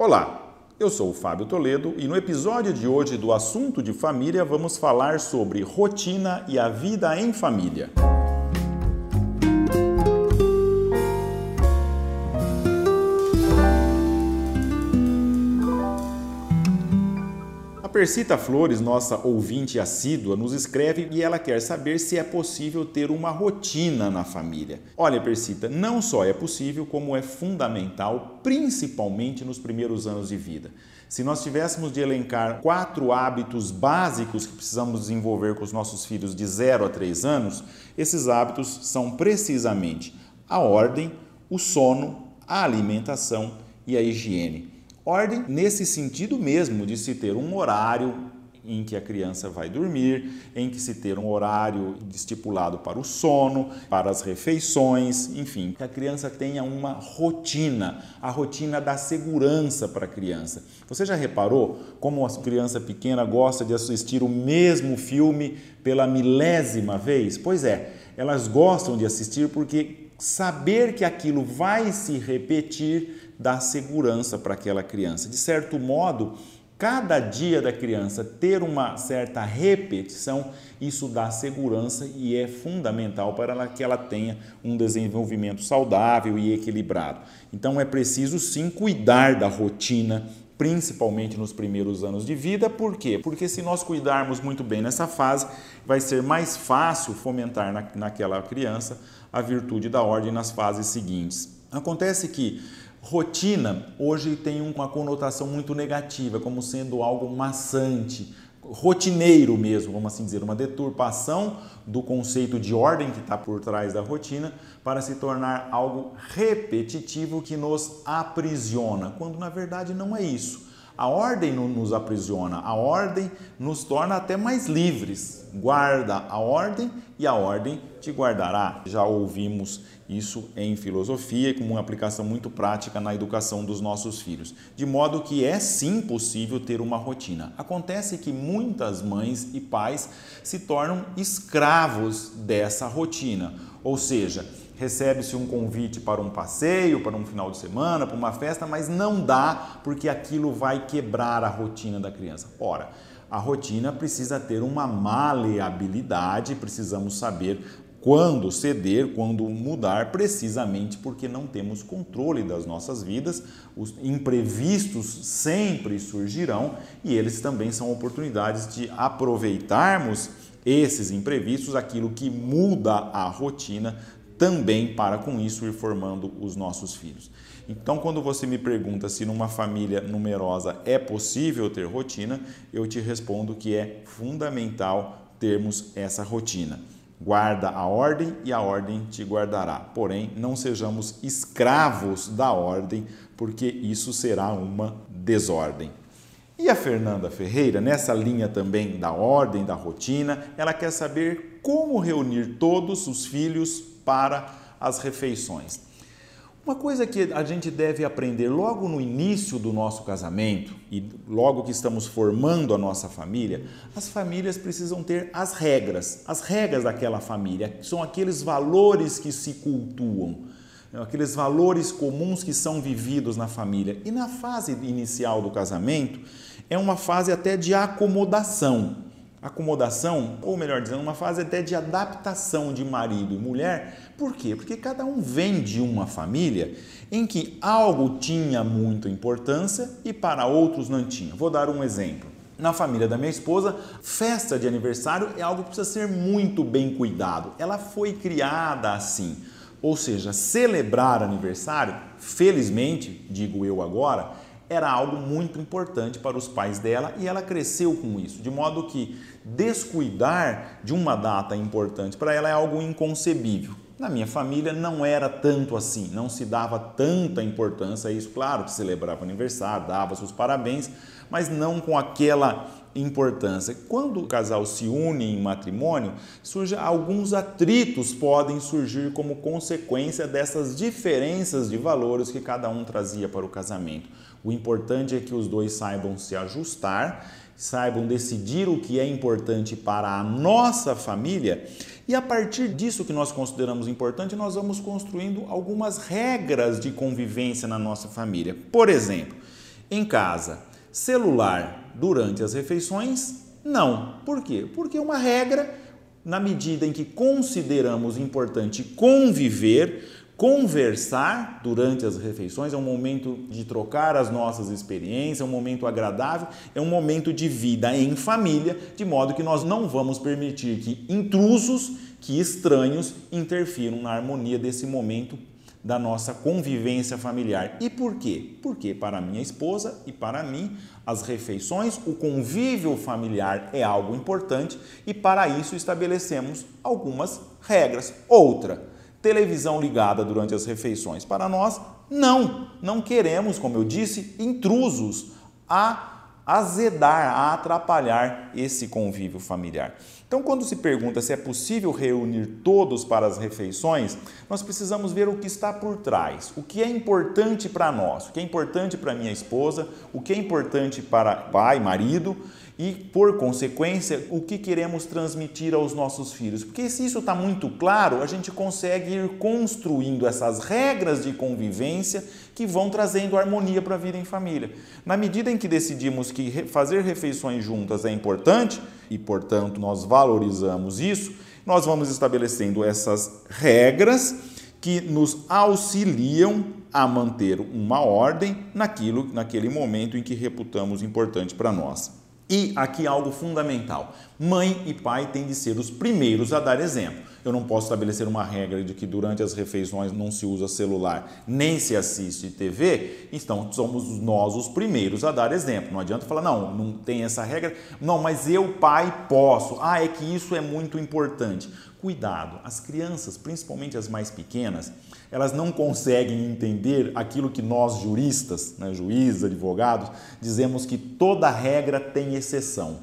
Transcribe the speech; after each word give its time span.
Olá, 0.00 0.54
eu 0.78 0.88
sou 0.88 1.10
o 1.10 1.12
Fábio 1.12 1.44
Toledo 1.44 1.92
e 1.96 2.06
no 2.06 2.14
episódio 2.14 2.72
de 2.72 2.86
hoje 2.86 3.16
do 3.16 3.32
Assunto 3.32 3.82
de 3.82 3.92
Família 3.92 4.44
vamos 4.44 4.76
falar 4.76 5.18
sobre 5.18 5.60
rotina 5.60 6.44
e 6.46 6.56
a 6.56 6.68
vida 6.68 7.20
em 7.20 7.32
família. 7.32 7.90
Persita 17.98 18.38
Flores, 18.38 18.80
nossa 18.80 19.16
ouvinte 19.26 19.80
assídua, 19.80 20.36
nos 20.36 20.52
escreve 20.52 21.08
e 21.10 21.20
ela 21.20 21.36
quer 21.36 21.60
saber 21.60 21.98
se 21.98 22.16
é 22.16 22.22
possível 22.22 22.84
ter 22.84 23.10
uma 23.10 23.32
rotina 23.32 24.08
na 24.08 24.22
família. 24.22 24.80
Olha, 24.96 25.20
Persita, 25.20 25.68
não 25.68 26.00
só 26.00 26.24
é 26.24 26.32
possível, 26.32 26.86
como 26.86 27.16
é 27.16 27.22
fundamental, 27.22 28.38
principalmente 28.40 29.44
nos 29.44 29.58
primeiros 29.58 30.06
anos 30.06 30.28
de 30.28 30.36
vida. 30.36 30.70
Se 31.08 31.24
nós 31.24 31.42
tivéssemos 31.42 31.90
de 31.90 31.98
elencar 31.98 32.60
quatro 32.60 33.10
hábitos 33.10 33.72
básicos 33.72 34.46
que 34.46 34.54
precisamos 34.54 35.00
desenvolver 35.00 35.56
com 35.56 35.64
os 35.64 35.72
nossos 35.72 36.06
filhos 36.06 36.36
de 36.36 36.46
0 36.46 36.84
a 36.84 36.88
3 36.88 37.24
anos, 37.24 37.64
esses 37.96 38.28
hábitos 38.28 38.78
são 38.86 39.16
precisamente 39.16 40.14
a 40.48 40.60
ordem, 40.60 41.10
o 41.50 41.58
sono, 41.58 42.28
a 42.46 42.62
alimentação 42.62 43.54
e 43.84 43.96
a 43.96 44.00
higiene. 44.00 44.77
Ordem 45.08 45.42
nesse 45.48 45.86
sentido 45.86 46.38
mesmo 46.38 46.84
de 46.84 46.94
se 46.94 47.14
ter 47.14 47.34
um 47.34 47.56
horário 47.56 48.30
em 48.62 48.84
que 48.84 48.94
a 48.94 49.00
criança 49.00 49.48
vai 49.48 49.70
dormir, 49.70 50.30
em 50.54 50.68
que 50.68 50.78
se 50.78 50.96
ter 50.96 51.18
um 51.18 51.26
horário 51.30 51.96
estipulado 52.14 52.76
para 52.80 52.98
o 52.98 53.04
sono, 53.04 53.70
para 53.88 54.10
as 54.10 54.20
refeições, 54.20 55.30
enfim, 55.34 55.74
que 55.74 55.82
a 55.82 55.88
criança 55.88 56.28
tenha 56.28 56.62
uma 56.62 56.92
rotina, 56.92 58.04
a 58.20 58.28
rotina 58.28 58.82
da 58.82 58.98
segurança 58.98 59.88
para 59.88 60.04
a 60.04 60.08
criança. 60.08 60.66
Você 60.86 61.06
já 61.06 61.14
reparou 61.14 61.80
como 61.98 62.26
a 62.26 62.42
criança 62.42 62.78
pequena 62.78 63.24
gosta 63.24 63.64
de 63.64 63.72
assistir 63.72 64.22
o 64.22 64.28
mesmo 64.28 64.98
filme 64.98 65.56
pela 65.82 66.06
milésima 66.06 66.98
vez? 66.98 67.38
Pois 67.38 67.64
é, 67.64 67.94
elas 68.14 68.46
gostam 68.46 68.94
de 68.94 69.06
assistir 69.06 69.48
porque 69.48 70.08
saber 70.18 70.94
que 70.94 71.04
aquilo 71.04 71.44
vai 71.44 71.92
se 71.92 72.18
repetir 72.18 73.27
dá 73.38 73.60
segurança 73.60 74.36
para 74.36 74.54
aquela 74.54 74.82
criança. 74.82 75.28
De 75.28 75.36
certo 75.36 75.78
modo, 75.78 76.36
cada 76.78 77.18
dia 77.18 77.60
da 77.60 77.72
criança 77.72 78.24
ter 78.24 78.62
uma 78.62 78.96
certa 78.96 79.42
repetição, 79.42 80.50
isso 80.80 81.08
dá 81.08 81.30
segurança 81.30 82.08
e 82.16 82.36
é 82.36 82.46
fundamental 82.46 83.34
para 83.34 83.66
que 83.66 83.82
ela 83.82 83.96
tenha 83.96 84.38
um 84.62 84.76
desenvolvimento 84.76 85.62
saudável 85.62 86.38
e 86.38 86.52
equilibrado. 86.52 87.20
Então 87.52 87.80
é 87.80 87.84
preciso 87.84 88.38
sim 88.38 88.70
cuidar 88.70 89.36
da 89.36 89.48
rotina, 89.48 90.28
principalmente 90.56 91.36
nos 91.36 91.52
primeiros 91.52 92.02
anos 92.02 92.24
de 92.24 92.34
vida. 92.34 92.68
Por 92.70 92.96
quê? 92.96 93.18
Porque 93.18 93.48
se 93.48 93.62
nós 93.62 93.82
cuidarmos 93.82 94.40
muito 94.40 94.64
bem 94.64 94.82
nessa 94.82 95.06
fase, 95.06 95.46
vai 95.84 96.00
ser 96.00 96.22
mais 96.22 96.56
fácil 96.56 97.14
fomentar 97.14 97.72
na, 97.72 97.88
naquela 97.94 98.42
criança 98.42 99.00
a 99.32 99.40
virtude 99.40 99.88
da 99.88 100.02
ordem 100.02 100.32
nas 100.32 100.50
fases 100.50 100.86
seguintes. 100.86 101.58
Acontece 101.70 102.28
que 102.28 102.62
Rotina 103.10 103.86
hoje 103.98 104.36
tem 104.36 104.60
uma 104.60 104.86
conotação 104.86 105.46
muito 105.46 105.74
negativa, 105.74 106.38
como 106.38 106.60
sendo 106.60 107.02
algo 107.02 107.34
maçante, 107.34 108.34
rotineiro 108.60 109.56
mesmo, 109.56 109.94
vamos 109.94 110.12
assim 110.12 110.26
dizer, 110.26 110.42
uma 110.42 110.54
deturpação 110.54 111.56
do 111.86 112.02
conceito 112.02 112.60
de 112.60 112.74
ordem 112.74 113.10
que 113.10 113.20
está 113.20 113.38
por 113.38 113.60
trás 113.60 113.94
da 113.94 114.02
rotina 114.02 114.52
para 114.84 115.00
se 115.00 115.14
tornar 115.14 115.70
algo 115.72 116.12
repetitivo 116.34 117.40
que 117.40 117.56
nos 117.56 118.02
aprisiona, 118.04 119.14
quando 119.16 119.38
na 119.38 119.48
verdade 119.48 119.94
não 119.94 120.14
é 120.14 120.22
isso. 120.22 120.67
A 120.98 121.06
ordem 121.06 121.52
não 121.52 121.68
nos 121.68 121.92
aprisiona, 121.92 122.58
a 122.58 122.74
ordem 122.74 123.30
nos 123.56 123.84
torna 123.84 124.16
até 124.16 124.36
mais 124.36 124.66
livres. 124.66 125.46
Guarda 125.54 126.24
a 126.28 126.38
ordem 126.40 126.90
e 127.16 127.24
a 127.24 127.34
ordem 127.34 127.80
te 128.00 128.10
guardará. 128.10 128.82
Já 128.84 129.04
ouvimos 129.04 129.80
isso 130.08 130.50
em 130.56 130.74
filosofia 130.74 131.54
com 131.54 131.62
uma 131.62 131.78
aplicação 131.78 132.24
muito 132.24 132.50
prática 132.50 132.98
na 132.98 133.14
educação 133.14 133.64
dos 133.64 133.80
nossos 133.80 134.20
filhos. 134.20 134.52
De 134.74 134.84
modo 134.84 135.22
que 135.22 135.44
é 135.44 135.60
sim 135.60 136.00
possível 136.00 136.58
ter 136.58 136.80
uma 136.80 136.96
rotina. 136.96 137.52
Acontece 137.56 138.18
que 138.18 138.32
muitas 138.32 139.00
mães 139.00 139.54
e 139.54 139.60
pais 139.60 140.08
se 140.42 140.58
tornam 140.58 141.04
escravos 141.16 142.32
dessa 142.38 142.88
rotina, 142.88 143.54
ou 143.84 143.96
seja, 143.96 144.44
recebe-se 144.78 145.34
um 145.34 145.46
convite 145.46 146.00
para 146.00 146.20
um 146.20 146.30
passeio, 146.30 147.02
para 147.02 147.16
um 147.16 147.26
final 147.26 147.50
de 147.50 147.56
semana, 147.56 148.06
para 148.06 148.16
uma 148.16 148.32
festa, 148.32 148.66
mas 148.66 148.88
não 148.88 149.24
dá 149.24 149.80
porque 149.82 150.08
aquilo 150.08 150.52
vai 150.52 150.86
quebrar 150.86 151.42
a 151.42 151.48
rotina 151.48 151.98
da 151.98 152.10
criança. 152.10 152.46
Ora, 152.60 152.90
a 153.30 153.38
rotina 153.38 153.92
precisa 153.92 154.38
ter 154.38 154.62
uma 154.62 154.86
maleabilidade, 154.86 156.54
precisamos 156.54 157.18
saber 157.18 157.60
quando 158.00 158.52
ceder, 158.52 159.12
quando 159.14 159.42
mudar, 159.48 160.12
precisamente 160.12 160.96
porque 160.98 161.26
não 161.26 161.46
temos 161.46 161.82
controle 161.82 162.44
das 162.44 162.64
nossas 162.64 163.02
vidas. 163.02 163.42
Os 163.76 163.92
imprevistos 164.02 165.26
sempre 165.26 165.98
surgirão 165.98 166.76
e 167.02 167.14
eles 167.14 167.40
também 167.40 167.72
são 167.72 167.90
oportunidades 167.90 168.72
de 168.72 168.88
aproveitarmos 168.96 170.30
esses 170.64 171.10
imprevistos, 171.10 171.74
aquilo 171.74 172.10
que 172.10 172.28
muda 172.28 172.92
a 172.92 173.28
rotina, 173.28 173.96
também 174.38 174.94
para 174.94 175.18
com 175.18 175.40
isso 175.40 175.66
ir 175.66 175.72
formando 175.72 176.32
os 176.40 176.54
nossos 176.54 176.94
filhos. 176.94 177.30
Então, 177.68 177.98
quando 177.98 178.22
você 178.22 178.46
me 178.46 178.56
pergunta 178.56 179.08
se 179.08 179.26
numa 179.26 179.48
família 179.48 180.00
numerosa 180.00 180.80
é 180.86 180.98
possível 180.98 181.68
ter 181.68 181.84
rotina, 181.84 182.40
eu 182.72 182.86
te 182.86 182.98
respondo 183.00 183.54
que 183.54 183.74
é 183.74 184.00
fundamental 184.06 185.34
termos 185.38 185.92
essa 185.94 186.22
rotina. 186.22 186.80
Guarda 187.20 187.68
a 187.68 187.84
ordem 187.84 188.34
e 188.44 188.52
a 188.52 188.60
ordem 188.60 189.04
te 189.10 189.24
guardará. 189.24 189.80
Porém, 189.80 190.30
não 190.36 190.54
sejamos 190.54 191.16
escravos 191.22 192.28
da 192.28 192.52
ordem, 192.52 193.06
porque 193.36 193.66
isso 193.66 194.12
será 194.12 194.52
uma 194.52 194.96
desordem. 195.10 195.90
E 196.58 196.68
a 196.68 196.74
Fernanda 196.74 197.30
Ferreira, 197.30 197.80
nessa 197.80 198.14
linha 198.14 198.48
também 198.48 198.98
da 198.98 199.12
ordem, 199.12 199.64
da 199.64 199.74
rotina, 199.74 200.44
ela 200.56 200.72
quer 200.72 200.90
saber 200.90 201.60
como 201.62 201.98
reunir 201.98 202.56
todos 202.58 203.06
os 203.06 203.26
filhos 203.26 203.80
para 204.08 204.48
as 204.80 205.00
refeições. 205.00 205.80
Uma 206.64 206.74
coisa 206.74 207.06
que 207.06 207.30
a 207.30 207.44
gente 207.44 207.70
deve 207.70 208.06
aprender 208.06 208.48
logo 208.48 208.88
no 208.88 209.02
início 209.02 209.58
do 209.58 209.70
nosso 209.70 210.02
casamento 210.04 210.74
e 210.90 211.04
logo 211.28 211.62
que 211.62 211.70
estamos 211.70 212.06
formando 212.06 212.72
a 212.72 212.78
nossa 212.78 213.06
família, 213.06 213.66
as 213.94 214.08
famílias 214.08 214.56
precisam 214.56 215.02
ter 215.02 215.28
as 215.30 215.52
regras, 215.52 216.22
as 216.26 216.40
regras 216.40 216.84
daquela 216.84 217.20
família, 217.20 217.78
são 217.82 218.02
aqueles 218.02 218.42
valores 218.42 219.18
que 219.18 219.30
se 219.30 219.54
cultuam, 219.54 220.44
aqueles 220.94 221.34
valores 221.34 221.92
comuns 221.92 222.42
que 222.42 222.54
são 222.54 222.80
vividos 222.80 223.36
na 223.36 223.46
família. 223.46 224.00
E 224.06 224.10
na 224.10 224.26
fase 224.26 224.72
inicial 224.72 225.42
do 225.42 225.50
casamento, 225.50 226.18
é 226.70 226.78
uma 226.78 226.96
fase 226.96 227.30
até 227.30 227.58
de 227.58 227.74
acomodação 227.74 229.07
acomodação, 229.40 230.38
ou 230.42 230.56
melhor 230.56 230.80
dizendo, 230.80 231.00
uma 231.00 231.14
fase 231.14 231.42
até 231.42 231.62
de 231.62 231.74
adaptação 231.74 232.72
de 232.72 232.84
marido 232.84 233.34
e 233.34 233.38
mulher. 233.38 234.12
Por 234.16 234.34
quê? 234.34 234.56
Porque 234.56 234.76
cada 234.76 235.04
um 235.04 235.20
vem 235.20 235.60
de 235.60 235.80
uma 235.80 236.06
família 236.06 236.74
em 237.10 237.26
que 237.26 237.56
algo 237.60 238.18
tinha 238.18 238.64
muita 238.64 239.08
importância 239.08 239.90
e 240.04 240.12
para 240.12 240.46
outros 240.46 240.88
não 240.88 241.04
tinha. 241.04 241.34
Vou 241.34 241.50
dar 241.50 241.68
um 241.68 241.82
exemplo. 241.82 242.28
Na 242.58 242.72
família 242.72 243.06
da 243.06 243.16
minha 243.16 243.30
esposa, 243.30 243.76
festa 244.02 244.58
de 244.58 244.66
aniversário 244.66 245.30
é 245.36 245.42
algo 245.42 245.62
que 245.62 245.68
precisa 245.68 245.88
ser 245.88 246.08
muito 246.08 246.64
bem 246.64 246.94
cuidado. 246.94 247.52
Ela 247.56 247.78
foi 247.78 248.12
criada 248.14 248.92
assim. 248.92 249.36
Ou 249.80 249.96
seja, 249.96 250.32
celebrar 250.32 251.22
aniversário, 251.22 251.94
felizmente, 252.18 253.24
digo 253.30 253.64
eu 253.64 253.80
agora, 253.80 254.32
era 254.68 254.90
algo 254.90 255.16
muito 255.16 255.58
importante 255.58 256.18
para 256.18 256.36
os 256.36 256.46
pais 256.46 256.78
dela 256.78 257.14
e 257.18 257.26
ela 257.26 257.42
cresceu 257.42 257.94
com 257.94 258.20
isso, 258.20 258.42
de 258.42 258.50
modo 258.50 258.84
que 258.84 259.18
descuidar 259.44 260.80
de 260.84 260.92
uma 260.92 261.16
data 261.16 261.56
importante 261.56 262.16
para 262.16 262.34
ela 262.34 262.48
é 262.48 262.52
algo 262.52 262.82
inconcebível. 262.82 263.74
Na 263.98 264.08
minha 264.08 264.28
família 264.28 264.72
não 264.72 265.04
era 265.04 265.28
tanto 265.28 265.76
assim, 265.76 266.08
não 266.12 266.28
se 266.28 266.44
dava 266.44 266.78
tanta 266.78 267.42
importância 267.42 268.08
a 268.08 268.12
isso. 268.12 268.28
Claro 268.28 268.62
que 268.62 268.70
celebrava 268.70 269.24
aniversário, 269.24 269.88
dava 269.88 270.14
seus 270.14 270.30
parabéns, 270.30 270.88
mas 271.28 271.48
não 271.48 271.80
com 271.80 271.98
aquela 271.98 272.68
importância. 272.94 273.76
Quando 273.88 274.20
o 274.20 274.26
casal 274.28 274.64
se 274.64 274.86
une 274.86 275.24
em 275.24 275.42
matrimônio, 275.42 276.12
surge 276.44 276.76
alguns 276.76 277.32
atritos 277.32 278.14
podem 278.14 278.60
surgir 278.60 279.12
como 279.12 279.36
consequência 279.36 280.28
dessas 280.28 280.76
diferenças 280.76 281.68
de 281.68 281.76
valores 281.76 282.30
que 282.30 282.40
cada 282.40 282.68
um 282.68 282.84
trazia 282.84 283.28
para 283.28 283.44
o 283.44 283.48
casamento. 283.48 284.08
O 284.44 284.52
importante 284.52 285.16
é 285.16 285.20
que 285.20 285.34
os 285.34 285.48
dois 285.48 285.72
saibam 285.72 286.16
se 286.16 286.36
ajustar, 286.36 287.32
saibam 287.56 288.06
decidir 288.06 288.68
o 288.68 288.80
que 288.80 289.00
é 289.00 289.06
importante 289.06 289.74
para 289.74 290.20
a 290.20 290.22
nossa 290.22 290.94
família 290.94 291.66
e 292.08 292.14
a 292.14 292.22
partir 292.22 292.68
disso 292.68 293.04
que 293.04 293.12
nós 293.12 293.30
consideramos 293.30 293.86
importante, 293.86 294.34
nós 294.34 294.54
vamos 294.54 294.80
construindo 294.80 295.44
algumas 295.46 295.98
regras 295.98 296.80
de 296.80 296.90
convivência 296.90 297.68
na 297.68 297.78
nossa 297.78 298.08
família. 298.08 298.56
Por 298.72 298.88
exemplo, 298.88 299.36
Em 299.90 300.04
casa, 300.04 300.58
celular 300.92 301.92
durante 301.94 302.42
as 302.42 302.52
refeições? 302.52 303.44
Não. 303.64 304.20
Por 304.24 304.42
quê? 304.42 304.66
Porque 304.74 304.98
é 304.98 305.00
uma 305.00 305.16
regra, 305.16 305.74
na 306.22 306.38
medida 306.38 306.86
em 306.86 306.92
que 306.92 307.06
consideramos 307.06 308.18
importante 308.18 308.82
conviver, 308.82 310.17
conversar 310.38 311.60
durante 311.64 312.06
as 312.06 312.16
refeições, 312.16 312.72
é 312.72 312.76
um 312.76 312.82
momento 312.82 313.36
de 313.50 313.64
trocar 313.64 314.16
as 314.16 314.30
nossas 314.30 314.68
experiências, 314.68 315.40
é 315.40 315.44
um 315.44 315.48
momento 315.48 315.84
agradável, 315.84 316.46
é 316.76 316.80
um 316.80 316.86
momento 316.86 317.32
de 317.32 317.48
vida 317.48 317.94
em 317.96 318.14
família, 318.14 318.78
de 318.96 319.04
modo 319.04 319.34
que 319.34 319.42
nós 319.42 319.64
não 319.64 319.88
vamos 319.88 320.16
permitir 320.16 320.78
que 320.78 321.04
intrusos, 321.12 321.90
que 322.20 322.38
estranhos 322.38 323.14
interfiram 323.32 324.00
na 324.00 324.10
harmonia 324.10 324.60
desse 324.60 324.86
momento 324.86 325.36
da 325.82 325.98
nossa 325.98 326.32
convivência 326.32 327.18
familiar. 327.18 327.76
E 327.80 327.90
por 327.90 328.14
quê? 328.14 328.58
Porque 328.62 328.94
para 328.94 329.20
minha 329.20 329.42
esposa 329.42 330.02
e 330.06 330.12
para 330.12 330.44
mim, 330.44 330.76
as 331.04 331.22
refeições, 331.22 331.98
o 332.06 332.12
convívio 332.12 332.96
familiar 332.96 333.70
é 333.72 333.82
algo 333.82 334.14
importante 334.14 334.78
e 335.04 335.12
para 335.12 335.48
isso 335.48 335.74
estabelecemos 335.74 336.64
algumas 336.84 337.40
regras. 337.60 338.14
Outra, 338.28 338.97
televisão 339.28 339.78
ligada 339.78 340.24
durante 340.24 340.54
as 340.54 340.64
refeições. 340.64 341.22
Para 341.22 341.48
nós, 341.48 341.78
não, 342.10 342.68
não 342.80 343.02
queremos, 343.02 343.58
como 343.58 343.76
eu 343.76 343.84
disse, 343.84 344.34
intrusos 344.38 345.32
a 345.68 346.14
azedar, 346.46 347.30
a 347.34 347.52
atrapalhar 347.52 348.50
esse 348.56 348.88
convívio 348.88 349.38
familiar. 349.38 349.94
Então, 350.26 350.42
quando 350.42 350.64
se 350.64 350.76
pergunta 350.76 351.20
se 351.20 351.34
é 351.34 351.36
possível 351.36 351.90
reunir 351.90 352.46
todos 352.64 353.04
para 353.04 353.26
as 353.26 353.36
refeições, 353.36 354.16
nós 354.48 354.62
precisamos 354.62 355.12
ver 355.12 355.28
o 355.28 355.36
que 355.36 355.46
está 355.46 355.74
por 355.74 355.98
trás, 355.98 356.50
o 356.56 356.62
que 356.62 356.82
é 356.82 356.88
importante 356.88 357.68
para 357.68 357.92
nós, 357.92 358.28
o 358.28 358.32
que 358.32 358.40
é 358.40 358.42
importante 358.42 358.96
para 358.96 359.14
minha 359.14 359.32
esposa, 359.32 359.88
o 360.10 360.22
que 360.22 360.32
é 360.32 360.36
importante 360.36 361.02
para 361.02 361.36
pai, 361.36 361.78
marido 361.80 362.34
e, 362.78 362.92
por 362.92 363.36
consequência, 363.38 364.24
o 364.30 364.40
que 364.40 364.56
queremos 364.56 365.04
transmitir 365.04 365.74
aos 365.74 365.92
nossos 365.92 366.32
filhos. 366.32 366.62
Porque 366.62 366.88
se 366.88 367.04
isso 367.04 367.18
está 367.18 367.34
muito 367.34 367.68
claro, 367.70 368.22
a 368.22 368.26
gente 368.26 368.52
consegue 368.52 369.14
ir 369.14 369.28
construindo 369.38 370.28
essas 370.28 370.60
regras 370.60 371.24
de 371.24 371.32
convivência 371.32 372.22
que 372.54 372.64
vão 372.66 372.88
trazendo 372.88 373.36
harmonia 373.36 373.82
para 373.82 373.96
a 373.96 373.98
vida 373.98 374.16
em 374.16 374.24
família. 374.24 374.70
Na 375.04 375.16
medida 375.16 375.50
em 375.50 375.56
que 375.56 375.66
decidimos 375.66 376.30
que 376.30 376.50
fazer 376.68 377.02
refeições 377.02 377.64
juntas 377.64 378.04
é 378.04 378.12
importante 378.12 378.80
e, 379.10 379.18
portanto, 379.18 379.80
nós 379.80 380.04
valorizamos 380.04 381.00
isso, 381.00 381.32
nós 381.66 381.84
vamos 381.84 382.08
estabelecendo 382.08 382.84
essas 382.84 383.42
regras 383.48 384.36
que 384.80 385.00
nos 385.00 385.38
auxiliam 385.48 386.64
a 386.92 387.08
manter 387.08 387.60
uma 387.60 388.00
ordem 388.00 388.56
naquilo, 388.72 389.28
naquele 389.32 389.68
momento 389.68 390.16
em 390.16 390.22
que 390.22 390.34
reputamos 390.34 391.02
importante 391.02 391.56
para 391.56 391.72
nós. 391.72 392.17
E 392.50 392.72
aqui 392.76 393.06
algo 393.06 393.30
fundamental: 393.30 394.14
mãe 394.38 394.82
e 394.86 394.94
pai 394.94 395.30
têm 395.30 395.46
de 395.46 395.54
ser 395.54 395.78
os 395.78 395.90
primeiros 395.90 396.52
a 396.52 396.60
dar 396.60 396.80
exemplo. 396.80 397.28
Eu 397.44 397.52
não 397.52 397.62
posso 397.62 397.86
estabelecer 397.86 398.26
uma 398.26 398.44
regra 398.44 398.82
de 398.82 398.92
que 398.92 399.06
durante 399.06 399.42
as 399.42 399.54
refeições 399.54 400.12
não 400.12 400.30
se 400.30 400.44
usa 400.44 400.66
celular 400.66 401.44
nem 401.46 401.78
se 401.78 401.94
assiste 401.94 402.48
TV, 402.50 403.28
então 403.32 403.72
somos 403.72 404.20
nós 404.20 404.54
os 404.54 404.68
primeiros 404.68 405.24
a 405.24 405.30
dar 405.30 405.52
exemplo. 405.52 405.92
Não 405.92 406.00
adianta 406.00 406.26
falar, 406.26 406.42
não, 406.42 406.74
não 406.74 406.92
tem 406.92 407.22
essa 407.22 407.42
regra, 407.44 407.74
não, 408.00 408.20
mas 408.20 408.48
eu, 408.48 408.74
pai, 408.74 409.26
posso. 409.28 409.78
Ah, 409.80 410.02
é 410.02 410.08
que 410.08 410.24
isso 410.24 410.54
é 410.54 410.60
muito 410.60 410.98
importante. 410.98 411.70
Cuidado, 412.00 412.60
as 412.62 412.78
crianças, 412.78 413.36
principalmente 413.36 413.98
as 413.98 414.08
mais 414.08 414.30
pequenas, 414.30 414.92
elas 415.32 415.52
não 415.52 415.72
conseguem 415.72 416.46
entender 416.46 417.10
aquilo 417.16 417.50
que 417.50 417.60
nós 417.60 418.00
juristas, 418.00 418.76
né, 418.78 418.94
juízes, 418.94 419.42
advogados, 419.42 420.10
dizemos 420.40 420.86
que 420.86 420.96
toda 420.96 421.50
regra 421.50 421.98
tem 421.98 422.36
exceção. 422.36 423.00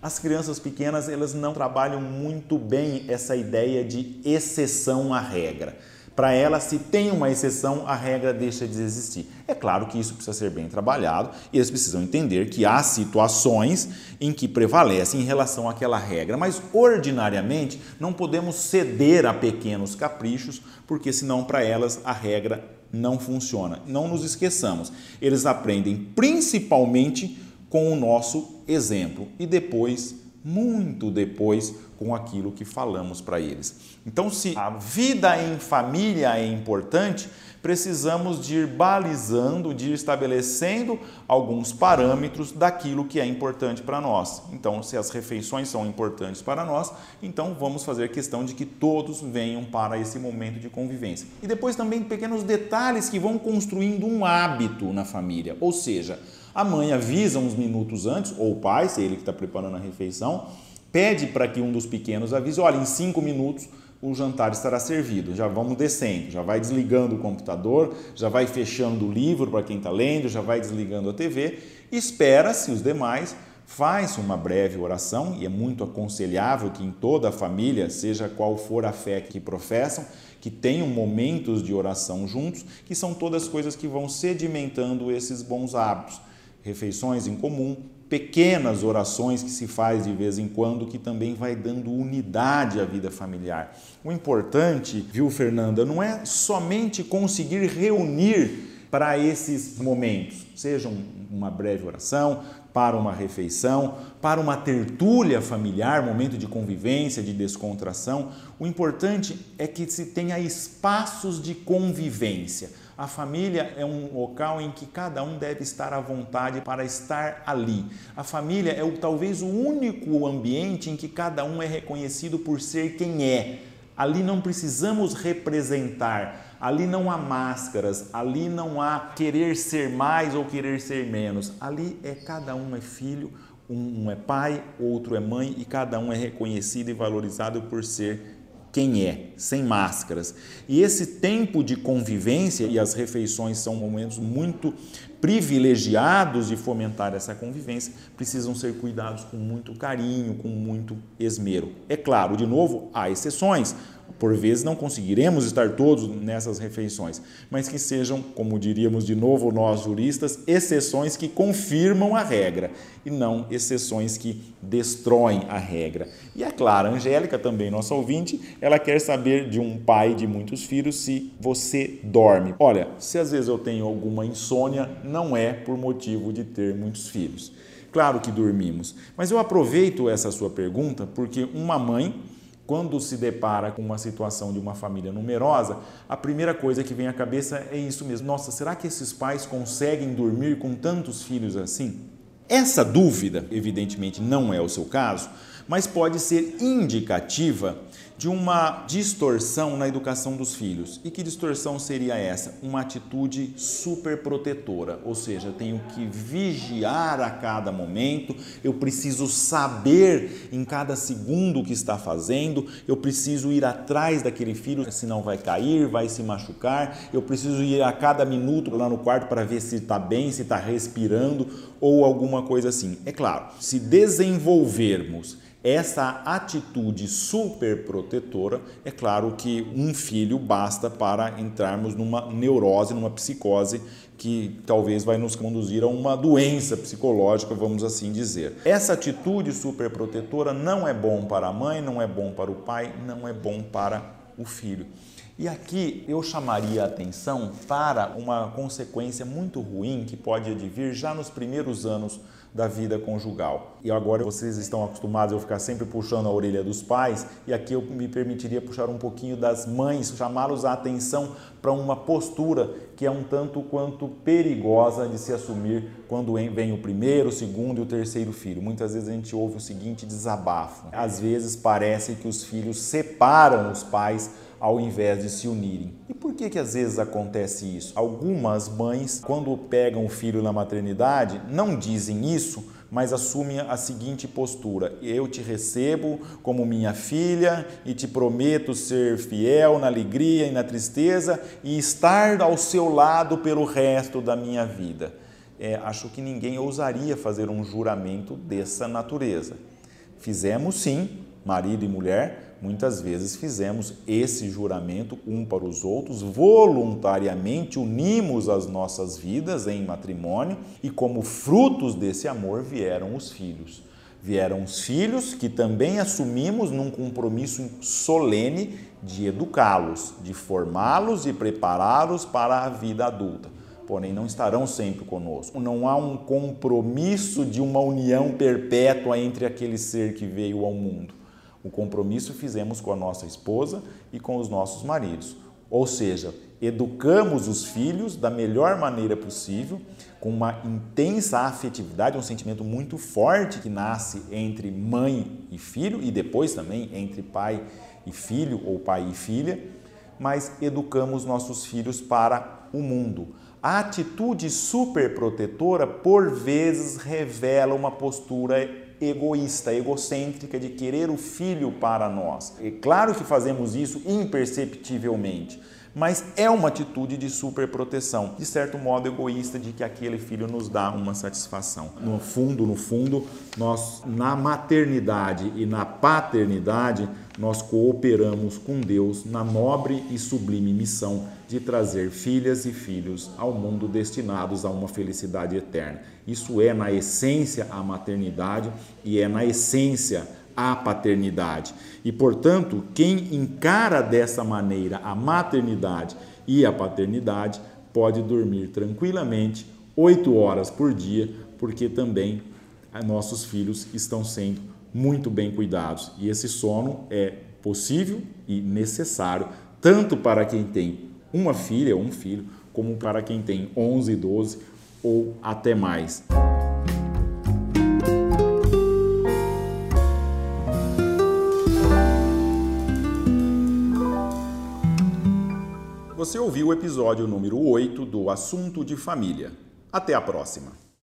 As 0.00 0.18
crianças 0.18 0.58
pequenas, 0.58 1.10
elas 1.10 1.34
não 1.34 1.52
trabalham 1.52 2.00
muito 2.00 2.56
bem 2.56 3.04
essa 3.08 3.36
ideia 3.36 3.84
de 3.84 4.18
exceção 4.24 5.12
à 5.12 5.20
regra. 5.20 5.76
Para 6.18 6.32
elas, 6.32 6.64
se 6.64 6.80
tem 6.80 7.12
uma 7.12 7.30
exceção, 7.30 7.84
a 7.86 7.94
regra 7.94 8.34
deixa 8.34 8.66
de 8.66 8.82
existir. 8.82 9.30
É 9.46 9.54
claro 9.54 9.86
que 9.86 10.00
isso 10.00 10.14
precisa 10.14 10.36
ser 10.36 10.50
bem 10.50 10.66
trabalhado 10.66 11.30
e 11.52 11.58
eles 11.58 11.70
precisam 11.70 12.02
entender 12.02 12.50
que 12.50 12.66
há 12.66 12.82
situações 12.82 13.88
em 14.20 14.32
que 14.32 14.48
prevalecem 14.48 15.20
em 15.20 15.24
relação 15.24 15.70
àquela 15.70 15.96
regra, 15.96 16.36
mas 16.36 16.60
ordinariamente 16.72 17.80
não 18.00 18.12
podemos 18.12 18.56
ceder 18.56 19.26
a 19.26 19.32
pequenos 19.32 19.94
caprichos, 19.94 20.60
porque 20.88 21.12
senão 21.12 21.44
para 21.44 21.62
elas 21.62 22.00
a 22.04 22.12
regra 22.12 22.68
não 22.92 23.16
funciona. 23.16 23.80
Não 23.86 24.08
nos 24.08 24.24
esqueçamos, 24.24 24.92
eles 25.22 25.46
aprendem 25.46 26.08
principalmente 26.16 27.40
com 27.70 27.92
o 27.92 27.96
nosso 27.96 28.64
exemplo 28.66 29.28
e 29.38 29.46
depois, 29.46 30.16
muito 30.44 31.10
depois, 31.10 31.74
com 31.98 32.14
aquilo 32.14 32.52
que 32.52 32.64
falamos 32.64 33.20
para 33.20 33.40
eles. 33.40 33.98
Então, 34.06 34.30
se 34.30 34.56
a 34.56 34.70
vida 34.70 35.36
em 35.42 35.58
família 35.58 36.38
é 36.38 36.46
importante, 36.46 37.28
precisamos 37.60 38.46
de 38.46 38.54
ir 38.54 38.66
balizando, 38.66 39.74
de 39.74 39.90
ir 39.90 39.94
estabelecendo 39.94 40.98
alguns 41.26 41.72
parâmetros 41.72 42.52
daquilo 42.52 43.04
que 43.04 43.18
é 43.18 43.26
importante 43.26 43.82
para 43.82 44.00
nós. 44.00 44.42
Então, 44.52 44.82
se 44.82 44.96
as 44.96 45.10
refeições 45.10 45.68
são 45.68 45.84
importantes 45.86 46.40
para 46.40 46.64
nós, 46.64 46.92
então 47.22 47.56
vamos 47.58 47.84
fazer 47.84 48.10
questão 48.10 48.44
de 48.44 48.54
que 48.54 48.64
todos 48.64 49.20
venham 49.20 49.64
para 49.64 49.98
esse 49.98 50.18
momento 50.18 50.60
de 50.60 50.68
convivência. 50.68 51.26
E 51.42 51.46
depois 51.46 51.74
também 51.74 52.02
pequenos 52.02 52.44
detalhes 52.44 53.08
que 53.08 53.18
vão 53.18 53.38
construindo 53.38 54.06
um 54.06 54.24
hábito 54.24 54.92
na 54.92 55.04
família, 55.04 55.56
ou 55.60 55.72
seja, 55.72 56.20
a 56.58 56.64
mãe 56.64 56.92
avisa 56.92 57.38
uns 57.38 57.54
minutos 57.54 58.04
antes, 58.04 58.34
ou 58.36 58.50
o 58.50 58.56
pai, 58.56 58.88
se 58.88 59.00
é 59.00 59.04
ele 59.04 59.14
que 59.14 59.22
está 59.22 59.32
preparando 59.32 59.76
a 59.76 59.78
refeição, 59.78 60.46
pede 60.90 61.28
para 61.28 61.46
que 61.46 61.60
um 61.60 61.70
dos 61.70 61.86
pequenos 61.86 62.34
avise: 62.34 62.60
olha, 62.60 62.78
em 62.78 62.84
cinco 62.84 63.22
minutos 63.22 63.68
o 64.02 64.12
jantar 64.12 64.50
estará 64.50 64.80
servido. 64.80 65.36
Já 65.36 65.46
vamos 65.46 65.76
descendo, 65.76 66.32
já 66.32 66.42
vai 66.42 66.58
desligando 66.58 67.14
o 67.14 67.20
computador, 67.20 67.94
já 68.12 68.28
vai 68.28 68.48
fechando 68.48 69.06
o 69.06 69.12
livro 69.12 69.48
para 69.48 69.62
quem 69.62 69.76
está 69.76 69.90
lendo, 69.90 70.28
já 70.28 70.40
vai 70.40 70.60
desligando 70.60 71.08
a 71.10 71.12
TV. 71.12 71.60
Espera-se 71.92 72.72
os 72.72 72.82
demais, 72.82 73.36
faz 73.64 74.18
uma 74.18 74.36
breve 74.36 74.80
oração, 74.80 75.36
e 75.38 75.46
é 75.46 75.48
muito 75.48 75.84
aconselhável 75.84 76.70
que 76.70 76.82
em 76.82 76.90
toda 76.90 77.28
a 77.28 77.32
família, 77.32 77.88
seja 77.88 78.28
qual 78.28 78.56
for 78.56 78.84
a 78.84 78.90
fé 78.90 79.20
que 79.20 79.38
professam, 79.38 80.04
que 80.40 80.50
tenham 80.50 80.88
momentos 80.88 81.62
de 81.62 81.72
oração 81.72 82.26
juntos, 82.26 82.64
que 82.84 82.96
são 82.96 83.14
todas 83.14 83.46
coisas 83.46 83.76
que 83.76 83.86
vão 83.86 84.08
sedimentando 84.08 85.12
esses 85.12 85.40
bons 85.40 85.76
hábitos 85.76 86.26
refeições 86.62 87.26
em 87.26 87.36
comum, 87.36 87.76
pequenas 88.08 88.82
orações 88.82 89.42
que 89.42 89.50
se 89.50 89.66
faz 89.66 90.04
de 90.04 90.12
vez 90.12 90.38
em 90.38 90.48
quando, 90.48 90.86
que 90.86 90.98
também 90.98 91.34
vai 91.34 91.54
dando 91.54 91.92
unidade 91.92 92.80
à 92.80 92.84
vida 92.84 93.10
familiar. 93.10 93.76
O 94.02 94.10
importante, 94.10 95.00
viu, 95.12 95.28
Fernanda, 95.30 95.84
não 95.84 96.02
é 96.02 96.24
somente 96.24 97.04
conseguir 97.04 97.66
reunir 97.66 98.76
para 98.90 99.18
esses 99.18 99.78
momentos, 99.78 100.46
seja 100.56 100.90
uma 101.30 101.50
breve 101.50 101.86
oração, 101.86 102.42
para 102.72 102.96
uma 102.96 103.12
refeição, 103.12 103.96
para 104.22 104.40
uma 104.40 104.56
tertúlia 104.56 105.42
familiar, 105.42 106.02
momento 106.02 106.38
de 106.38 106.46
convivência, 106.46 107.22
de 107.22 107.34
descontração. 107.34 108.30
O 108.58 108.66
importante 108.66 109.38
é 109.58 109.66
que 109.66 109.90
se 109.90 110.06
tenha 110.06 110.38
espaços 110.38 111.42
de 111.42 111.54
convivência 111.54 112.70
a 112.98 113.06
família 113.06 113.72
é 113.76 113.84
um 113.84 114.12
local 114.12 114.60
em 114.60 114.72
que 114.72 114.84
cada 114.84 115.22
um 115.22 115.38
deve 115.38 115.62
estar 115.62 115.92
à 115.92 116.00
vontade 116.00 116.60
para 116.62 116.84
estar 116.84 117.44
ali. 117.46 117.86
A 118.16 118.24
família 118.24 118.72
é 118.72 118.82
o, 118.82 118.98
talvez 118.98 119.40
o 119.40 119.46
único 119.46 120.26
ambiente 120.26 120.90
em 120.90 120.96
que 120.96 121.06
cada 121.06 121.44
um 121.44 121.62
é 121.62 121.66
reconhecido 121.66 122.40
por 122.40 122.60
ser 122.60 122.96
quem 122.96 123.22
é. 123.22 123.60
Ali 123.96 124.20
não 124.20 124.40
precisamos 124.40 125.14
representar, 125.14 126.56
ali 126.60 126.86
não 126.86 127.08
há 127.08 127.16
máscaras, 127.16 128.12
ali 128.12 128.48
não 128.48 128.82
há 128.82 129.12
querer 129.14 129.54
ser 129.54 129.90
mais 129.90 130.34
ou 130.34 130.44
querer 130.44 130.80
ser 130.80 131.06
menos. 131.06 131.52
Ali 131.60 132.00
é 132.02 132.16
cada 132.16 132.56
um 132.56 132.74
é 132.74 132.80
filho, 132.80 133.32
um 133.70 134.10
é 134.10 134.16
pai, 134.16 134.64
outro 134.80 135.14
é 135.14 135.20
mãe 135.20 135.54
e 135.56 135.64
cada 135.64 136.00
um 136.00 136.12
é 136.12 136.16
reconhecido 136.16 136.88
e 136.88 136.94
valorizado 136.94 137.62
por 137.62 137.84
ser 137.84 138.37
quem 138.72 139.06
é, 139.06 139.30
sem 139.36 139.62
máscaras. 139.62 140.34
E 140.68 140.82
esse 140.82 141.06
tempo 141.06 141.62
de 141.62 141.76
convivência 141.76 142.66
e 142.66 142.78
as 142.78 142.94
refeições 142.94 143.58
são 143.58 143.76
momentos 143.76 144.18
muito 144.18 144.74
privilegiados 145.20 146.48
de 146.48 146.56
fomentar 146.56 147.14
essa 147.14 147.34
convivência, 147.34 147.92
precisam 148.16 148.54
ser 148.54 148.74
cuidados 148.74 149.24
com 149.24 149.36
muito 149.36 149.74
carinho, 149.74 150.34
com 150.34 150.48
muito 150.48 150.96
esmero. 151.18 151.72
É 151.88 151.96
claro, 151.96 152.36
de 152.36 152.46
novo, 152.46 152.90
há 152.94 153.10
exceções. 153.10 153.74
Por 154.18 154.34
vezes 154.34 154.64
não 154.64 154.74
conseguiremos 154.74 155.44
estar 155.44 155.76
todos 155.76 156.08
nessas 156.08 156.58
refeições, 156.58 157.20
mas 157.50 157.68
que 157.68 157.78
sejam, 157.78 158.22
como 158.22 158.58
diríamos 158.58 159.04
de 159.04 159.14
novo 159.14 159.52
nós 159.52 159.82
juristas, 159.82 160.40
exceções 160.46 161.16
que 161.16 161.28
confirmam 161.28 162.16
a 162.16 162.22
regra 162.22 162.70
e 163.04 163.10
não 163.10 163.46
exceções 163.50 164.16
que 164.16 164.54
destroem 164.60 165.42
a 165.48 165.58
regra. 165.58 166.08
E 166.34 166.42
é 166.42 166.50
claro, 166.50 166.88
a 166.88 166.92
Angélica 166.92 167.38
também, 167.38 167.70
nossa 167.70 167.94
ouvinte, 167.94 168.40
ela 168.60 168.78
quer 168.78 169.00
saber 169.00 169.48
de 169.48 169.60
um 169.60 169.78
pai 169.78 170.14
de 170.14 170.26
muitos 170.26 170.64
filhos 170.64 170.96
se 170.96 171.32
você 171.38 172.00
dorme. 172.02 172.54
Olha, 172.58 172.88
se 172.98 173.18
às 173.18 173.30
vezes 173.30 173.48
eu 173.48 173.58
tenho 173.58 173.84
alguma 173.84 174.26
insônia, 174.26 174.90
não 175.08 175.36
é 175.36 175.52
por 175.52 175.76
motivo 175.76 176.32
de 176.32 176.44
ter 176.44 176.74
muitos 176.74 177.08
filhos. 177.08 177.52
Claro 177.90 178.20
que 178.20 178.30
dormimos, 178.30 178.94
mas 179.16 179.30
eu 179.30 179.38
aproveito 179.38 180.08
essa 180.08 180.30
sua 180.30 180.50
pergunta 180.50 181.06
porque 181.06 181.48
uma 181.54 181.78
mãe 181.78 182.22
quando 182.68 183.00
se 183.00 183.16
depara 183.16 183.72
com 183.72 183.80
uma 183.80 183.96
situação 183.96 184.52
de 184.52 184.58
uma 184.58 184.74
família 184.74 185.10
numerosa, 185.10 185.78
a 186.06 186.14
primeira 186.14 186.52
coisa 186.52 186.84
que 186.84 186.92
vem 186.92 187.08
à 187.08 187.14
cabeça 187.14 187.66
é 187.72 187.78
isso 187.78 188.04
mesmo. 188.04 188.26
Nossa, 188.26 188.52
será 188.52 188.76
que 188.76 188.86
esses 188.86 189.10
pais 189.10 189.46
conseguem 189.46 190.12
dormir 190.12 190.58
com 190.58 190.74
tantos 190.74 191.22
filhos 191.22 191.56
assim? 191.56 191.98
Essa 192.46 192.84
dúvida, 192.84 193.46
evidentemente, 193.50 194.20
não 194.20 194.52
é 194.52 194.60
o 194.60 194.68
seu 194.68 194.84
caso, 194.84 195.30
mas 195.68 195.86
pode 195.86 196.18
ser 196.18 196.56
indicativa 196.60 197.78
de 198.18 198.28
uma 198.28 198.84
distorção 198.88 199.76
na 199.76 199.86
educação 199.86 200.36
dos 200.36 200.56
filhos. 200.56 201.00
E 201.04 201.10
que 201.10 201.22
distorção 201.22 201.78
seria 201.78 202.16
essa? 202.16 202.58
Uma 202.60 202.80
atitude 202.80 203.54
super 203.56 204.20
protetora, 204.24 204.98
ou 205.04 205.14
seja, 205.14 205.54
tenho 205.56 205.80
que 205.94 206.04
vigiar 206.04 207.20
a 207.20 207.30
cada 207.30 207.70
momento, 207.70 208.34
eu 208.64 208.74
preciso 208.74 209.28
saber 209.28 210.48
em 210.50 210.64
cada 210.64 210.96
segundo 210.96 211.60
o 211.60 211.64
que 211.64 211.72
está 211.72 211.96
fazendo, 211.96 212.66
eu 212.88 212.96
preciso 212.96 213.52
ir 213.52 213.64
atrás 213.64 214.20
daquele 214.20 214.54
filho, 214.54 214.90
senão 214.90 215.22
vai 215.22 215.38
cair, 215.38 215.86
vai 215.86 216.08
se 216.08 216.22
machucar, 216.24 216.98
eu 217.12 217.22
preciso 217.22 217.62
ir 217.62 217.80
a 217.82 217.92
cada 217.92 218.24
minuto 218.24 218.76
lá 218.76 218.88
no 218.88 218.98
quarto 218.98 219.28
para 219.28 219.44
ver 219.44 219.60
se 219.60 219.76
está 219.76 219.96
bem, 219.96 220.32
se 220.32 220.42
está 220.42 220.56
respirando 220.56 221.46
ou 221.80 222.04
alguma 222.04 222.42
coisa 222.42 222.70
assim. 222.70 222.98
É 223.06 223.12
claro, 223.12 223.46
se 223.60 223.78
desenvolvermos 223.78 225.38
essa 225.62 226.22
atitude 226.24 227.08
super 227.08 227.84
protetora, 227.84 228.60
é 228.84 228.90
claro 228.90 229.34
que 229.36 229.66
um 229.74 229.92
filho 229.92 230.38
basta 230.38 230.88
para 230.88 231.40
entrarmos 231.40 231.94
numa 231.94 232.26
neurose, 232.26 232.94
numa 232.94 233.10
psicose 233.10 233.82
que 234.16 234.60
talvez 234.66 235.04
vai 235.04 235.16
nos 235.16 235.36
conduzir 235.36 235.82
a 235.82 235.86
uma 235.86 236.16
doença 236.16 236.76
psicológica, 236.76 237.54
vamos 237.54 237.84
assim 237.84 238.12
dizer. 238.12 238.56
Essa 238.64 238.92
atitude 238.92 239.52
super 239.52 239.90
protetora 239.90 240.52
não 240.52 240.86
é 240.86 240.94
bom 240.94 241.24
para 241.24 241.48
a 241.48 241.52
mãe, 241.52 241.80
não 241.80 242.00
é 242.00 242.06
bom 242.06 242.32
para 242.32 242.50
o 242.50 242.56
pai, 242.56 242.92
não 243.06 243.26
é 243.26 243.32
bom 243.32 243.62
para 243.62 244.02
o 244.36 244.44
filho. 244.44 244.86
E 245.38 245.46
aqui 245.46 246.04
eu 246.08 246.20
chamaria 246.20 246.82
a 246.82 246.86
atenção 246.86 247.52
para 247.68 248.12
uma 248.16 248.48
consequência 248.50 249.24
muito 249.24 249.60
ruim 249.60 250.04
que 250.04 250.16
pode 250.16 250.50
advir 250.50 250.92
já 250.94 251.14
nos 251.14 251.30
primeiros 251.30 251.86
anos 251.86 252.20
da 252.58 252.66
vida 252.66 252.98
conjugal. 252.98 253.78
E 253.84 253.90
agora 253.92 254.24
vocês 254.24 254.56
estão 254.56 254.84
acostumados 254.84 255.32
a 255.32 255.38
ficar 255.38 255.60
sempre 255.60 255.86
puxando 255.86 256.26
a 256.26 256.32
orelha 256.32 256.60
dos 256.60 256.82
pais, 256.82 257.24
e 257.46 257.54
aqui 257.54 257.72
eu 257.72 257.80
me 257.80 258.08
permitiria 258.08 258.60
puxar 258.60 258.88
um 258.88 258.98
pouquinho 258.98 259.36
das 259.36 259.64
mães, 259.64 260.12
chamá-los 260.16 260.64
a 260.64 260.72
atenção 260.72 261.36
para 261.62 261.70
uma 261.70 261.94
postura 261.94 262.74
que 262.96 263.06
é 263.06 263.10
um 263.12 263.22
tanto 263.22 263.62
quanto 263.62 264.08
perigosa 264.08 265.06
de 265.06 265.18
se 265.18 265.32
assumir 265.32 265.88
quando 266.08 266.32
vem 266.34 266.72
o 266.72 266.78
primeiro, 266.78 267.28
o 267.28 267.32
segundo 267.32 267.78
e 267.78 267.82
o 267.82 267.86
terceiro 267.86 268.32
filho. 268.32 268.60
Muitas 268.60 268.92
vezes 268.92 269.08
a 269.08 269.12
gente 269.12 269.36
ouve 269.36 269.58
o 269.58 269.60
seguinte 269.60 270.04
desabafo. 270.04 270.88
Às 270.90 271.20
vezes 271.20 271.54
parece 271.54 272.16
que 272.16 272.26
os 272.26 272.42
filhos 272.42 272.78
separam 272.80 273.70
os 273.70 273.84
pais 273.84 274.32
ao 274.60 274.80
invés 274.80 275.22
de 275.22 275.30
se 275.30 275.48
unirem. 275.48 275.92
E 276.08 276.14
por 276.14 276.34
que 276.34 276.50
que 276.50 276.58
às 276.58 276.74
vezes 276.74 276.98
acontece 276.98 277.64
isso? 277.64 277.92
Algumas 277.94 278.68
mães, 278.68 279.20
quando 279.24 279.56
pegam 279.56 280.04
o 280.04 280.08
filho 280.08 280.42
na 280.42 280.52
maternidade, 280.52 281.40
não 281.48 281.78
dizem 281.78 282.34
isso, 282.34 282.64
mas 282.90 283.12
assumem 283.12 283.60
a 283.60 283.76
seguinte 283.76 284.26
postura: 284.26 284.94
eu 285.02 285.28
te 285.28 285.40
recebo 285.42 286.20
como 286.42 286.64
minha 286.64 286.94
filha 286.94 287.66
e 287.84 287.94
te 287.94 288.08
prometo 288.08 288.74
ser 288.74 289.18
fiel 289.18 289.78
na 289.78 289.86
alegria 289.86 290.46
e 290.46 290.50
na 290.50 290.64
tristeza 290.64 291.40
e 291.62 291.78
estar 291.78 292.40
ao 292.40 292.56
seu 292.56 292.92
lado 292.92 293.38
pelo 293.38 293.64
resto 293.64 294.20
da 294.20 294.34
minha 294.34 294.64
vida. 294.64 295.12
É, 295.60 295.74
acho 295.76 296.08
que 296.08 296.20
ninguém 296.20 296.56
ousaria 296.58 297.16
fazer 297.16 297.50
um 297.50 297.64
juramento 297.64 298.34
dessa 298.34 298.86
natureza. 298.86 299.56
Fizemos 300.18 300.76
sim, 300.76 301.08
marido 301.44 301.84
e 301.84 301.88
mulher, 301.88 302.56
muitas 302.60 303.00
vezes 303.00 303.36
fizemos 303.36 303.94
esse 304.06 304.50
juramento 304.50 305.18
um 305.26 305.44
para 305.44 305.64
os 305.64 305.84
outros, 305.84 306.22
voluntariamente 306.22 307.78
unimos 307.78 308.48
as 308.48 308.66
nossas 308.66 309.16
vidas 309.16 309.66
em 309.66 309.84
matrimônio 309.84 310.58
e, 310.82 310.90
como 310.90 311.22
frutos 311.22 311.94
desse 311.94 312.26
amor, 312.28 312.62
vieram 312.62 313.14
os 313.14 313.30
filhos. 313.30 313.82
Vieram 314.20 314.64
os 314.64 314.80
filhos 314.80 315.32
que 315.32 315.48
também 315.48 316.00
assumimos 316.00 316.70
num 316.70 316.90
compromisso 316.90 317.70
solene 317.80 318.78
de 319.02 319.26
educá-los, 319.26 320.14
de 320.22 320.34
formá-los 320.34 321.24
e 321.24 321.32
prepará-los 321.32 322.24
para 322.24 322.64
a 322.64 322.68
vida 322.68 323.06
adulta. 323.06 323.48
Porém, 323.86 324.12
não 324.12 324.26
estarão 324.26 324.66
sempre 324.66 325.04
conosco. 325.04 325.58
Não 325.58 325.88
há 325.88 325.96
um 325.96 326.16
compromisso 326.16 327.44
de 327.44 327.60
uma 327.60 327.80
união 327.80 328.32
perpétua 328.32 329.18
entre 329.18 329.46
aquele 329.46 329.78
ser 329.78 330.14
que 330.14 330.26
veio 330.26 330.62
ao 330.64 330.74
mundo. 330.74 331.14
O 331.68 331.70
compromisso 331.70 332.32
fizemos 332.32 332.80
com 332.80 332.90
a 332.90 332.96
nossa 332.96 333.26
esposa 333.26 333.82
e 334.10 334.18
com 334.18 334.38
os 334.38 334.48
nossos 334.48 334.82
maridos. 334.82 335.36
Ou 335.68 335.86
seja, 335.86 336.34
educamos 336.62 337.46
os 337.46 337.66
filhos 337.66 338.16
da 338.16 338.30
melhor 338.30 338.78
maneira 338.78 339.14
possível, 339.14 339.78
com 340.18 340.30
uma 340.30 340.62
intensa 340.64 341.40
afetividade, 341.40 342.16
um 342.16 342.22
sentimento 342.22 342.64
muito 342.64 342.96
forte 342.96 343.58
que 343.58 343.68
nasce 343.68 344.22
entre 344.32 344.70
mãe 344.70 345.46
e 345.50 345.58
filho 345.58 346.02
e 346.02 346.10
depois 346.10 346.54
também 346.54 346.88
entre 346.94 347.20
pai 347.20 347.62
e 348.06 348.12
filho 348.12 348.62
ou 348.64 348.78
pai 348.78 349.06
e 349.10 349.14
filha, 349.14 349.62
mas 350.18 350.52
educamos 350.62 351.26
nossos 351.26 351.66
filhos 351.66 352.00
para 352.00 352.66
o 352.72 352.78
mundo. 352.78 353.34
A 353.62 353.80
atitude 353.80 354.48
superprotetora 354.48 355.86
por 355.86 356.30
vezes 356.30 356.96
revela 356.96 357.74
uma 357.74 357.90
postura 357.90 358.87
egoísta, 359.00 359.72
egocêntrica 359.72 360.58
de 360.58 360.70
querer 360.70 361.10
o 361.10 361.16
filho 361.16 361.72
para 361.72 362.08
nós. 362.08 362.54
É 362.60 362.70
claro 362.70 363.14
que 363.14 363.24
fazemos 363.24 363.74
isso 363.74 364.02
imperceptivelmente, 364.06 365.60
mas 365.98 366.24
é 366.36 366.48
uma 366.48 366.68
atitude 366.68 367.16
de 367.16 367.28
superproteção, 367.28 368.36
de 368.38 368.46
certo 368.46 368.78
modo 368.78 369.08
egoísta, 369.08 369.58
de 369.58 369.72
que 369.72 369.82
aquele 369.82 370.16
filho 370.16 370.46
nos 370.46 370.68
dá 370.68 370.90
uma 370.90 371.12
satisfação. 371.12 371.90
No 372.00 372.20
fundo, 372.20 372.64
no 372.64 372.76
fundo, 372.76 373.26
nós 373.56 374.02
na 374.06 374.36
maternidade 374.36 375.52
e 375.56 375.66
na 375.66 375.84
paternidade, 375.84 377.08
nós 377.36 377.60
cooperamos 377.60 378.58
com 378.58 378.80
Deus 378.80 379.24
na 379.24 379.42
nobre 379.42 380.04
e 380.08 380.18
sublime 380.18 380.72
missão 380.72 381.26
de 381.48 381.58
trazer 381.58 382.10
filhas 382.10 382.64
e 382.64 382.72
filhos 382.72 383.30
ao 383.36 383.52
mundo 383.52 383.88
destinados 383.88 384.64
a 384.64 384.70
uma 384.70 384.86
felicidade 384.86 385.56
eterna. 385.56 386.00
Isso 386.26 386.60
é, 386.60 386.72
na 386.72 386.92
essência, 386.92 387.66
a 387.70 387.82
maternidade 387.82 388.70
e 389.02 389.18
é, 389.18 389.26
na 389.26 389.44
essência, 389.44 390.28
a 390.60 390.74
paternidade. 390.74 391.72
E, 392.04 392.10
portanto, 392.10 392.82
quem 392.92 393.32
encara 393.32 394.02
dessa 394.02 394.42
maneira 394.42 395.00
a 395.04 395.14
maternidade 395.14 396.16
e 396.48 396.66
a 396.66 396.72
paternidade 396.72 397.60
pode 397.92 398.20
dormir 398.22 398.66
tranquilamente 398.68 399.64
oito 399.94 400.34
horas 400.34 400.68
por 400.68 400.92
dia, 400.92 401.32
porque 401.58 401.88
também 401.88 402.42
nossos 403.06 403.44
filhos 403.44 403.86
estão 403.94 404.24
sendo 404.24 404.60
muito 404.92 405.30
bem 405.30 405.52
cuidados. 405.52 406.10
E 406.18 406.28
esse 406.28 406.48
sono 406.48 407.06
é 407.08 407.34
possível 407.62 408.20
e 408.48 408.60
necessário 408.60 409.46
tanto 409.80 410.16
para 410.16 410.44
quem 410.44 410.64
tem 410.64 410.98
uma 411.32 411.54
filha 411.54 411.94
ou 411.94 412.02
um 412.02 412.10
filho, 412.10 412.46
como 412.72 412.96
para 412.96 413.22
quem 413.22 413.40
tem 413.42 413.70
11, 413.76 414.16
12 414.16 414.58
ou 415.04 415.36
até 415.40 415.72
mais. 415.72 416.24
Você 426.18 426.36
ouviu 426.36 426.66
o 426.66 426.72
episódio 426.72 427.28
número 427.28 427.56
8 427.56 428.04
do 428.04 428.28
Assunto 428.28 428.84
de 428.84 428.96
Família. 428.96 429.52
Até 429.92 430.14
a 430.14 430.20
próxima! 430.20 430.87